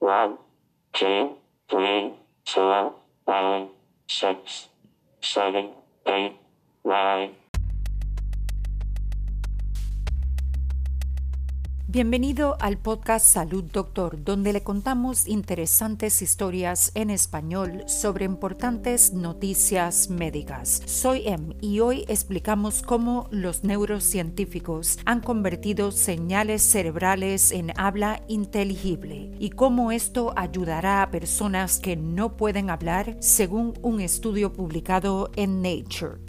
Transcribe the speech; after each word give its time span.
One, 0.00 0.38
two, 0.92 1.36
three, 1.68 2.12
four, 2.46 2.94
five, 3.26 3.68
six, 4.08 4.68
seven, 5.20 5.70
eight, 6.06 6.36
nine. 6.84 7.34
Bienvenido 11.98 12.56
al 12.60 12.78
podcast 12.78 13.26
Salud 13.26 13.64
Doctor, 13.64 14.22
donde 14.22 14.52
le 14.52 14.62
contamos 14.62 15.26
interesantes 15.26 16.22
historias 16.22 16.92
en 16.94 17.10
español 17.10 17.82
sobre 17.88 18.24
importantes 18.24 19.12
noticias 19.12 20.08
médicas. 20.08 20.80
Soy 20.86 21.26
Em 21.26 21.54
y 21.60 21.80
hoy 21.80 22.04
explicamos 22.06 22.82
cómo 22.82 23.26
los 23.32 23.64
neurocientíficos 23.64 25.00
han 25.06 25.20
convertido 25.20 25.90
señales 25.90 26.62
cerebrales 26.62 27.50
en 27.50 27.72
habla 27.76 28.22
inteligible 28.28 29.32
y 29.40 29.50
cómo 29.50 29.90
esto 29.90 30.32
ayudará 30.36 31.02
a 31.02 31.10
personas 31.10 31.80
que 31.80 31.96
no 31.96 32.36
pueden 32.36 32.70
hablar 32.70 33.16
según 33.18 33.74
un 33.82 34.00
estudio 34.00 34.52
publicado 34.52 35.32
en 35.34 35.62
Nature. 35.62 36.27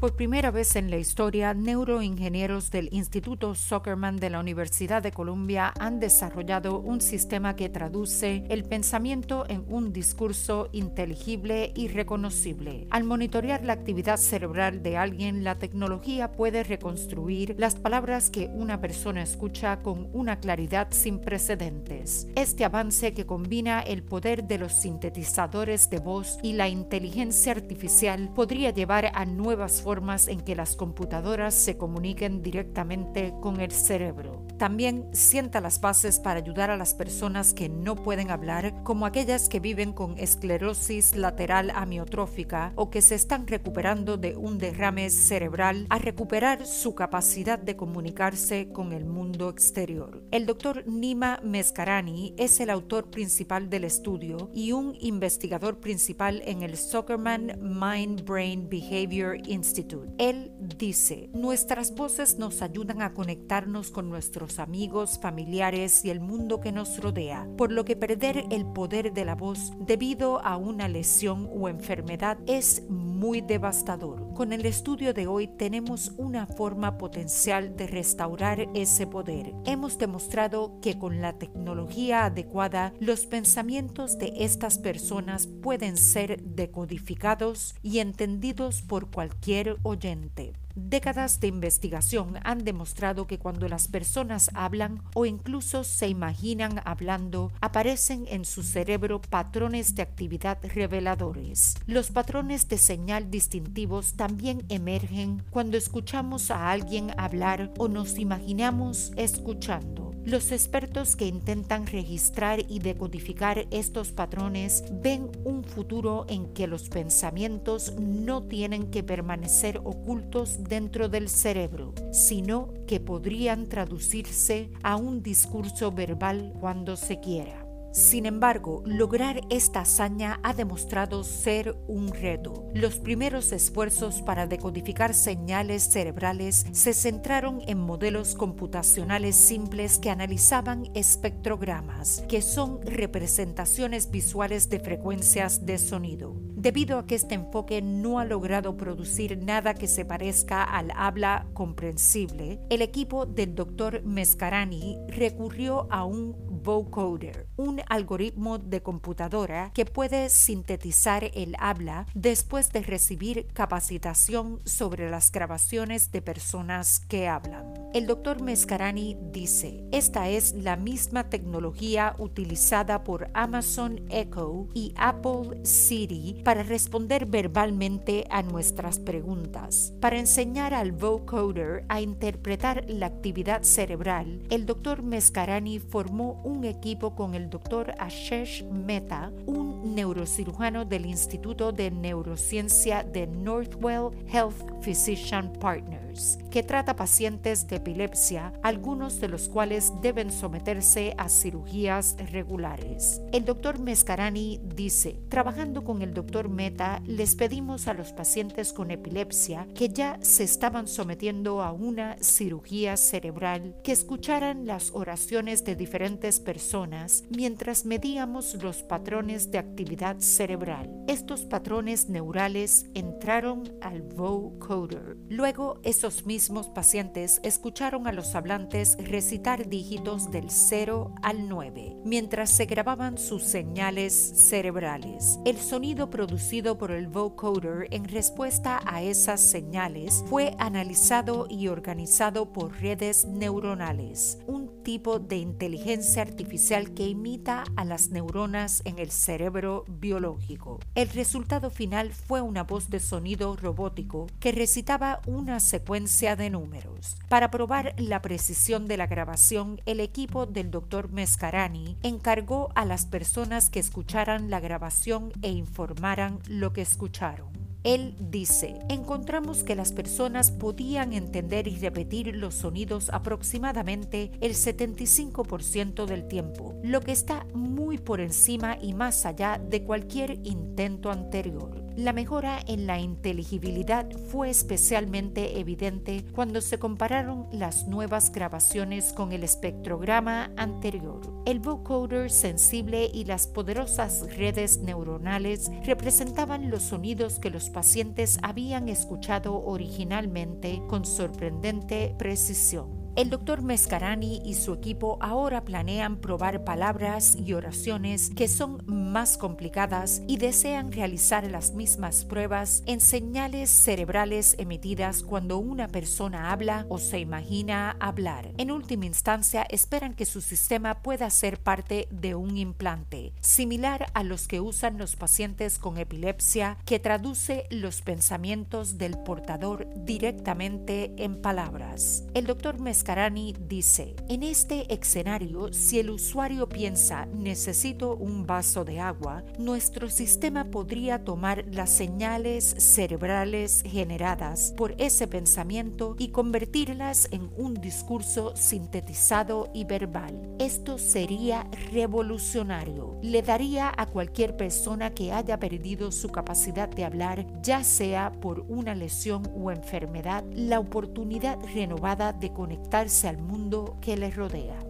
Por 0.00 0.16
primera 0.16 0.50
vez 0.50 0.76
en 0.76 0.90
la 0.90 0.96
historia, 0.96 1.52
neuroingenieros 1.52 2.70
del 2.70 2.88
Instituto 2.90 3.54
Zuckerman 3.54 4.16
de 4.16 4.30
la 4.30 4.40
Universidad 4.40 5.02
de 5.02 5.12
Columbia 5.12 5.74
han 5.78 6.00
desarrollado 6.00 6.78
un 6.78 7.02
sistema 7.02 7.54
que 7.54 7.68
traduce 7.68 8.46
el 8.48 8.64
pensamiento 8.64 9.44
en 9.50 9.62
un 9.68 9.92
discurso 9.92 10.70
inteligible 10.72 11.74
y 11.76 11.88
reconocible. 11.88 12.86
Al 12.88 13.04
monitorear 13.04 13.62
la 13.62 13.74
actividad 13.74 14.16
cerebral 14.16 14.82
de 14.82 14.96
alguien, 14.96 15.44
la 15.44 15.56
tecnología 15.58 16.32
puede 16.32 16.64
reconstruir 16.64 17.54
las 17.58 17.74
palabras 17.74 18.30
que 18.30 18.46
una 18.54 18.80
persona 18.80 19.22
escucha 19.22 19.82
con 19.82 20.08
una 20.14 20.40
claridad 20.40 20.88
sin 20.92 21.18
precedentes. 21.18 22.26
Este 22.36 22.64
avance 22.64 23.12
que 23.12 23.26
combina 23.26 23.80
el 23.80 24.02
poder 24.02 24.44
de 24.44 24.56
los 24.56 24.72
sintetizadores 24.72 25.90
de 25.90 25.98
voz 25.98 26.38
y 26.42 26.54
la 26.54 26.70
inteligencia 26.70 27.52
artificial 27.52 28.32
podría 28.34 28.70
llevar 28.70 29.12
a 29.14 29.26
nuevas 29.26 29.82
formas 29.82 29.89
formas 29.90 30.28
en 30.28 30.40
que 30.40 30.54
las 30.54 30.76
computadoras 30.76 31.52
se 31.52 31.76
comuniquen 31.76 32.42
directamente 32.42 33.34
con 33.40 33.60
el 33.60 33.72
cerebro. 33.72 34.46
También 34.56 35.08
sienta 35.12 35.60
las 35.60 35.80
bases 35.80 36.20
para 36.20 36.38
ayudar 36.38 36.70
a 36.70 36.76
las 36.76 36.94
personas 36.94 37.54
que 37.54 37.68
no 37.68 37.96
pueden 37.96 38.30
hablar, 38.30 38.84
como 38.84 39.04
aquellas 39.04 39.48
que 39.48 39.58
viven 39.58 39.92
con 39.92 40.16
esclerosis 40.16 41.16
lateral 41.16 41.72
amiotrófica 41.74 42.72
o 42.76 42.88
que 42.88 43.02
se 43.02 43.16
están 43.16 43.48
recuperando 43.48 44.16
de 44.16 44.36
un 44.36 44.58
derrame 44.58 45.10
cerebral, 45.10 45.86
a 45.90 45.98
recuperar 45.98 46.66
su 46.66 46.94
capacidad 46.94 47.58
de 47.58 47.74
comunicarse 47.74 48.68
con 48.70 48.92
el 48.92 49.06
mundo 49.06 49.48
exterior. 49.48 50.22
El 50.30 50.46
doctor 50.46 50.86
Nima 50.86 51.40
Mescarani 51.42 52.34
es 52.36 52.60
el 52.60 52.70
autor 52.70 53.10
principal 53.10 53.68
del 53.70 53.82
estudio 53.82 54.50
y 54.54 54.70
un 54.70 54.94
investigador 55.00 55.80
principal 55.80 56.42
en 56.44 56.62
el 56.62 56.76
Zuckerman 56.76 57.58
Mind 57.60 58.24
Brain 58.24 58.68
Behavior 58.68 59.36
Institute 59.48 59.79
él 60.18 60.52
dice, 60.78 61.30
nuestras 61.32 61.94
voces 61.94 62.38
nos 62.38 62.62
ayudan 62.62 63.02
a 63.02 63.14
conectarnos 63.14 63.90
con 63.90 64.08
nuestros 64.08 64.58
amigos, 64.58 65.18
familiares 65.20 66.04
y 66.04 66.10
el 66.10 66.20
mundo 66.20 66.60
que 66.60 66.72
nos 66.72 66.98
rodea, 67.00 67.48
por 67.56 67.72
lo 67.72 67.84
que 67.84 67.96
perder 67.96 68.44
el 68.50 68.66
poder 68.66 69.12
de 69.12 69.24
la 69.24 69.34
voz 69.34 69.72
debido 69.80 70.44
a 70.44 70.56
una 70.56 70.88
lesión 70.88 71.48
o 71.52 71.68
enfermedad 71.68 72.38
es 72.46 72.82
muy 72.88 73.40
devastador. 73.40 74.32
Con 74.34 74.52
el 74.52 74.64
estudio 74.64 75.12
de 75.12 75.26
hoy 75.26 75.48
tenemos 75.48 76.12
una 76.16 76.46
forma 76.46 76.96
potencial 76.96 77.76
de 77.76 77.86
restaurar 77.86 78.68
ese 78.74 79.06
poder. 79.06 79.52
Hemos 79.66 79.98
demostrado 79.98 80.80
que 80.80 80.98
con 80.98 81.20
la 81.20 81.38
tecnología 81.38 82.24
adecuada 82.24 82.94
los 83.00 83.26
pensamientos 83.26 84.18
de 84.18 84.32
estas 84.36 84.78
personas 84.78 85.46
pueden 85.46 85.96
ser 85.96 86.42
decodificados 86.42 87.74
y 87.82 87.98
entendidos 87.98 88.82
por 88.82 89.10
cualquier 89.10 89.69
oyente. 89.82 90.52
Décadas 90.74 91.40
de 91.40 91.48
investigación 91.48 92.38
han 92.44 92.64
demostrado 92.64 93.26
que 93.26 93.38
cuando 93.38 93.68
las 93.68 93.88
personas 93.88 94.50
hablan 94.54 95.02
o 95.14 95.26
incluso 95.26 95.84
se 95.84 96.08
imaginan 96.08 96.80
hablando, 96.84 97.52
aparecen 97.60 98.24
en 98.28 98.44
su 98.44 98.62
cerebro 98.62 99.20
patrones 99.20 99.94
de 99.94 100.02
actividad 100.02 100.58
reveladores. 100.62 101.74
Los 101.86 102.10
patrones 102.10 102.68
de 102.68 102.78
señal 102.78 103.30
distintivos 103.30 104.14
también 104.14 104.64
emergen 104.68 105.42
cuando 105.50 105.76
escuchamos 105.76 106.50
a 106.50 106.70
alguien 106.70 107.12
hablar 107.18 107.72
o 107.78 107.88
nos 107.88 108.18
imaginamos 108.18 109.12
escuchando. 109.16 110.09
Los 110.26 110.52
expertos 110.52 111.16
que 111.16 111.26
intentan 111.26 111.86
registrar 111.86 112.60
y 112.68 112.78
decodificar 112.78 113.66
estos 113.70 114.12
patrones 114.12 114.84
ven 115.02 115.30
un 115.44 115.64
futuro 115.64 116.26
en 116.28 116.52
que 116.52 116.66
los 116.66 116.90
pensamientos 116.90 117.94
no 117.98 118.42
tienen 118.42 118.90
que 118.90 119.02
permanecer 119.02 119.78
ocultos 119.78 120.62
dentro 120.62 121.08
del 121.08 121.30
cerebro, 121.30 121.94
sino 122.12 122.74
que 122.86 123.00
podrían 123.00 123.66
traducirse 123.66 124.70
a 124.82 124.96
un 124.96 125.22
discurso 125.22 125.90
verbal 125.90 126.52
cuando 126.60 126.96
se 126.96 127.18
quiera. 127.18 127.69
Sin 127.92 128.24
embargo, 128.24 128.82
lograr 128.86 129.40
esta 129.50 129.80
hazaña 129.80 130.38
ha 130.44 130.54
demostrado 130.54 131.24
ser 131.24 131.76
un 131.88 132.12
reto. 132.12 132.68
Los 132.72 133.00
primeros 133.00 133.50
esfuerzos 133.50 134.22
para 134.22 134.46
decodificar 134.46 135.12
señales 135.12 135.82
cerebrales 135.82 136.66
se 136.72 136.94
centraron 136.94 137.60
en 137.66 137.78
modelos 137.78 138.36
computacionales 138.36 139.34
simples 139.34 139.98
que 139.98 140.10
analizaban 140.10 140.84
espectrogramas, 140.94 142.24
que 142.28 142.42
son 142.42 142.80
representaciones 142.82 144.10
visuales 144.10 144.70
de 144.70 144.78
frecuencias 144.78 145.66
de 145.66 145.78
sonido. 145.78 146.49
Debido 146.60 146.98
a 146.98 147.06
que 147.06 147.14
este 147.14 147.36
enfoque 147.36 147.80
no 147.80 148.18
ha 148.18 148.26
logrado 148.26 148.76
producir 148.76 149.38
nada 149.38 149.72
que 149.72 149.88
se 149.88 150.04
parezca 150.04 150.62
al 150.62 150.92
habla 150.94 151.46
comprensible, 151.54 152.60
el 152.68 152.82
equipo 152.82 153.24
del 153.24 153.54
Dr. 153.54 154.02
Mescarani 154.04 154.98
recurrió 155.08 155.86
a 155.90 156.04
un 156.04 156.36
vocoder, 156.62 157.46
un 157.56 157.80
algoritmo 157.88 158.58
de 158.58 158.82
computadora 158.82 159.70
que 159.72 159.86
puede 159.86 160.28
sintetizar 160.28 161.30
el 161.32 161.56
habla 161.58 162.04
después 162.12 162.70
de 162.72 162.82
recibir 162.82 163.46
capacitación 163.54 164.60
sobre 164.66 165.08
las 165.08 165.32
grabaciones 165.32 166.12
de 166.12 166.20
personas 166.20 167.00
que 167.08 167.26
hablan. 167.26 167.72
El 167.92 168.06
doctor 168.06 168.40
Mescarani 168.40 169.16
dice, 169.32 169.82
esta 169.90 170.28
es 170.28 170.54
la 170.54 170.76
misma 170.76 171.28
tecnología 171.28 172.14
utilizada 172.18 173.02
por 173.02 173.28
Amazon 173.34 174.02
Echo 174.10 174.68
y 174.74 174.94
Apple 174.96 175.64
Siri 175.64 176.40
para 176.44 176.62
responder 176.62 177.26
verbalmente 177.26 178.26
a 178.30 178.44
nuestras 178.44 179.00
preguntas. 179.00 179.92
Para 180.00 180.20
enseñar 180.20 180.72
al 180.72 180.92
vocoder 180.92 181.84
a 181.88 182.00
interpretar 182.00 182.84
la 182.86 183.06
actividad 183.06 183.64
cerebral, 183.64 184.40
el 184.50 184.66
doctor 184.66 185.02
Mescarani 185.02 185.80
formó 185.80 186.40
un 186.44 186.62
equipo 186.62 187.16
con 187.16 187.34
el 187.34 187.50
doctor 187.50 187.92
Ashesh 187.98 188.62
Mehta, 188.66 189.32
un 189.46 189.59
neurocirujano 189.82 190.84
del 190.84 191.06
Instituto 191.06 191.72
de 191.72 191.90
Neurociencia 191.90 193.02
de 193.02 193.26
Northwell 193.26 194.10
Health 194.28 194.82
Physician 194.82 195.52
Partners, 195.54 196.38
que 196.50 196.62
trata 196.62 196.96
pacientes 196.96 197.66
de 197.66 197.76
epilepsia, 197.76 198.52
algunos 198.62 199.20
de 199.20 199.28
los 199.28 199.48
cuales 199.48 199.92
deben 200.02 200.30
someterse 200.30 201.14
a 201.18 201.28
cirugías 201.28 202.16
regulares. 202.30 203.20
El 203.32 203.44
doctor 203.44 203.78
Mescarani 203.78 204.60
dice, 204.74 205.20
trabajando 205.28 205.84
con 205.84 206.02
el 206.02 206.14
doctor 206.14 206.48
Mehta, 206.48 207.02
les 207.06 207.34
pedimos 207.34 207.88
a 207.88 207.94
los 207.94 208.12
pacientes 208.12 208.72
con 208.72 208.90
epilepsia 208.90 209.66
que 209.74 209.88
ya 209.88 210.18
se 210.22 210.44
estaban 210.44 210.86
sometiendo 210.86 211.62
a 211.62 211.72
una 211.72 212.16
cirugía 212.20 212.96
cerebral 212.96 213.76
que 213.82 213.92
escucharan 213.92 214.66
las 214.66 214.90
oraciones 214.92 215.64
de 215.64 215.76
diferentes 215.76 216.40
personas 216.40 217.24
mientras 217.30 217.84
medíamos 217.84 218.54
los 218.62 218.82
patrones 218.82 219.50
de 219.50 219.58
actividad 219.58 219.69
cerebral. 220.18 220.90
Estos 221.08 221.42
patrones 221.42 222.08
neurales 222.08 222.86
entraron 222.94 223.64
al 223.80 224.02
vocoder. 224.02 225.16
Luego, 225.28 225.80
esos 225.82 226.26
mismos 226.26 226.68
pacientes 226.68 227.40
escucharon 227.42 228.06
a 228.06 228.12
los 228.12 228.34
hablantes 228.34 228.96
recitar 228.98 229.68
dígitos 229.68 230.30
del 230.30 230.50
0 230.50 231.14
al 231.22 231.48
9 231.48 231.96
mientras 232.04 232.50
se 232.50 232.66
grababan 232.66 233.18
sus 233.18 233.44
señales 233.44 234.14
cerebrales. 234.14 235.38
El 235.44 235.56
sonido 235.58 236.10
producido 236.10 236.76
por 236.78 236.90
el 236.90 237.08
vocoder 237.08 237.88
en 237.90 238.04
respuesta 238.04 238.80
a 238.86 239.02
esas 239.02 239.40
señales 239.40 240.24
fue 240.26 240.54
analizado 240.58 241.46
y 241.48 241.68
organizado 241.68 242.52
por 242.52 242.80
redes 242.80 243.26
neuronales, 243.26 244.38
un 244.46 244.59
tipo 244.90 245.20
de 245.20 245.36
inteligencia 245.36 246.20
artificial 246.20 246.94
que 246.94 247.06
imita 247.06 247.62
a 247.76 247.84
las 247.84 248.08
neuronas 248.08 248.82
en 248.84 248.98
el 248.98 249.12
cerebro 249.12 249.84
biológico. 249.86 250.80
El 250.96 251.08
resultado 251.10 251.70
final 251.70 252.12
fue 252.12 252.40
una 252.40 252.64
voz 252.64 252.90
de 252.90 252.98
sonido 252.98 253.54
robótico 253.54 254.26
que 254.40 254.50
recitaba 254.50 255.20
una 255.28 255.60
secuencia 255.60 256.34
de 256.34 256.50
números. 256.50 257.16
Para 257.28 257.52
probar 257.52 257.94
la 257.98 258.20
precisión 258.20 258.88
de 258.88 258.96
la 258.96 259.06
grabación, 259.06 259.80
el 259.86 260.00
equipo 260.00 260.46
del 260.46 260.72
Dr. 260.72 261.12
Mescarani 261.12 261.96
encargó 262.02 262.70
a 262.74 262.84
las 262.84 263.06
personas 263.06 263.70
que 263.70 263.78
escucharan 263.78 264.50
la 264.50 264.58
grabación 264.58 265.32
e 265.42 265.50
informaran 265.50 266.40
lo 266.48 266.72
que 266.72 266.82
escucharon. 266.82 267.69
Él 267.82 268.14
dice, 268.18 268.78
encontramos 268.90 269.64
que 269.64 269.74
las 269.74 269.92
personas 269.92 270.50
podían 270.50 271.14
entender 271.14 271.66
y 271.66 271.76
repetir 271.76 272.36
los 272.36 272.54
sonidos 272.54 273.08
aproximadamente 273.10 274.30
el 274.40 274.52
75% 274.52 276.04
del 276.04 276.28
tiempo, 276.28 276.74
lo 276.82 277.00
que 277.00 277.12
está 277.12 277.46
muy 277.54 277.96
por 277.96 278.20
encima 278.20 278.76
y 278.80 278.92
más 278.92 279.24
allá 279.24 279.58
de 279.58 279.82
cualquier 279.82 280.40
intento 280.44 281.10
anterior. 281.10 281.79
La 281.96 282.12
mejora 282.12 282.60
en 282.66 282.86
la 282.86 283.00
inteligibilidad 283.00 284.08
fue 284.30 284.48
especialmente 284.48 285.58
evidente 285.58 286.24
cuando 286.32 286.60
se 286.60 286.78
compararon 286.78 287.48
las 287.52 287.88
nuevas 287.88 288.30
grabaciones 288.30 289.12
con 289.12 289.32
el 289.32 289.42
espectrograma 289.42 290.50
anterior. 290.56 291.20
El 291.46 291.58
vocoder 291.58 292.30
sensible 292.30 293.10
y 293.12 293.24
las 293.24 293.48
poderosas 293.48 294.34
redes 294.36 294.78
neuronales 294.78 295.70
representaban 295.84 296.70
los 296.70 296.84
sonidos 296.84 297.38
que 297.40 297.50
los 297.50 297.70
pacientes 297.70 298.38
habían 298.42 298.88
escuchado 298.88 299.60
originalmente 299.60 300.80
con 300.88 301.04
sorprendente 301.04 302.14
precisión. 302.16 303.00
El 303.16 303.28
doctor 303.28 303.60
Mescarani 303.60 304.40
y 304.44 304.54
su 304.54 304.72
equipo 304.72 305.18
ahora 305.20 305.64
planean 305.64 306.20
probar 306.20 306.64
palabras 306.64 307.36
y 307.36 307.54
oraciones 307.54 308.30
que 308.30 308.46
son 308.46 308.82
más 309.10 309.36
complicadas 309.36 310.22
y 310.26 310.36
desean 310.36 310.92
realizar 310.92 311.48
las 311.50 311.72
mismas 311.72 312.24
pruebas 312.24 312.82
en 312.86 313.00
señales 313.00 313.68
cerebrales 313.70 314.54
emitidas 314.58 315.22
cuando 315.22 315.58
una 315.58 315.88
persona 315.88 316.52
habla 316.52 316.86
o 316.88 316.98
se 316.98 317.18
imagina 317.18 317.96
hablar. 318.00 318.52
En 318.56 318.70
última 318.70 319.06
instancia, 319.06 319.66
esperan 319.68 320.14
que 320.14 320.26
su 320.26 320.40
sistema 320.40 321.02
pueda 321.02 321.28
ser 321.30 321.58
parte 321.58 322.08
de 322.10 322.34
un 322.34 322.56
implante, 322.56 323.32
similar 323.40 324.06
a 324.14 324.22
los 324.22 324.46
que 324.46 324.60
usan 324.60 324.98
los 324.98 325.16
pacientes 325.16 325.78
con 325.78 325.98
epilepsia, 325.98 326.78
que 326.84 326.98
traduce 326.98 327.66
los 327.70 328.02
pensamientos 328.02 328.98
del 328.98 329.18
portador 329.18 329.88
directamente 329.96 331.12
en 331.16 331.42
palabras. 331.42 332.24
El 332.34 332.46
doctor 332.46 332.80
Mescarani 332.80 333.54
dice, 333.58 334.14
en 334.28 334.42
este 334.42 334.92
escenario, 334.92 335.72
si 335.72 335.98
el 335.98 336.10
usuario 336.10 336.68
piensa 336.68 337.26
necesito 337.26 338.14
un 338.16 338.46
vaso 338.46 338.84
de 338.84 338.99
agua, 339.00 339.42
nuestro 339.58 340.08
sistema 340.08 340.64
podría 340.70 341.24
tomar 341.24 341.64
las 341.70 341.90
señales 341.90 342.64
cerebrales 342.78 343.82
generadas 343.84 344.72
por 344.76 344.94
ese 344.98 345.26
pensamiento 345.26 346.14
y 346.18 346.28
convertirlas 346.28 347.28
en 347.30 347.50
un 347.56 347.74
discurso 347.74 348.54
sintetizado 348.56 349.70
y 349.74 349.84
verbal. 349.84 350.54
Esto 350.58 350.98
sería 350.98 351.66
revolucionario. 351.92 353.18
Le 353.22 353.42
daría 353.42 353.92
a 353.96 354.06
cualquier 354.06 354.56
persona 354.56 355.10
que 355.10 355.32
haya 355.32 355.58
perdido 355.58 356.12
su 356.12 356.28
capacidad 356.28 356.88
de 356.88 357.04
hablar, 357.04 357.46
ya 357.62 357.82
sea 357.84 358.32
por 358.40 358.60
una 358.68 358.94
lesión 358.94 359.42
o 359.56 359.70
enfermedad, 359.70 360.44
la 360.52 360.78
oportunidad 360.78 361.58
renovada 361.74 362.32
de 362.32 362.52
conectar 362.52 363.00
al 363.24 363.38
mundo 363.38 363.96
que 364.00 364.16
les 364.16 364.36
rodea. 364.36 364.89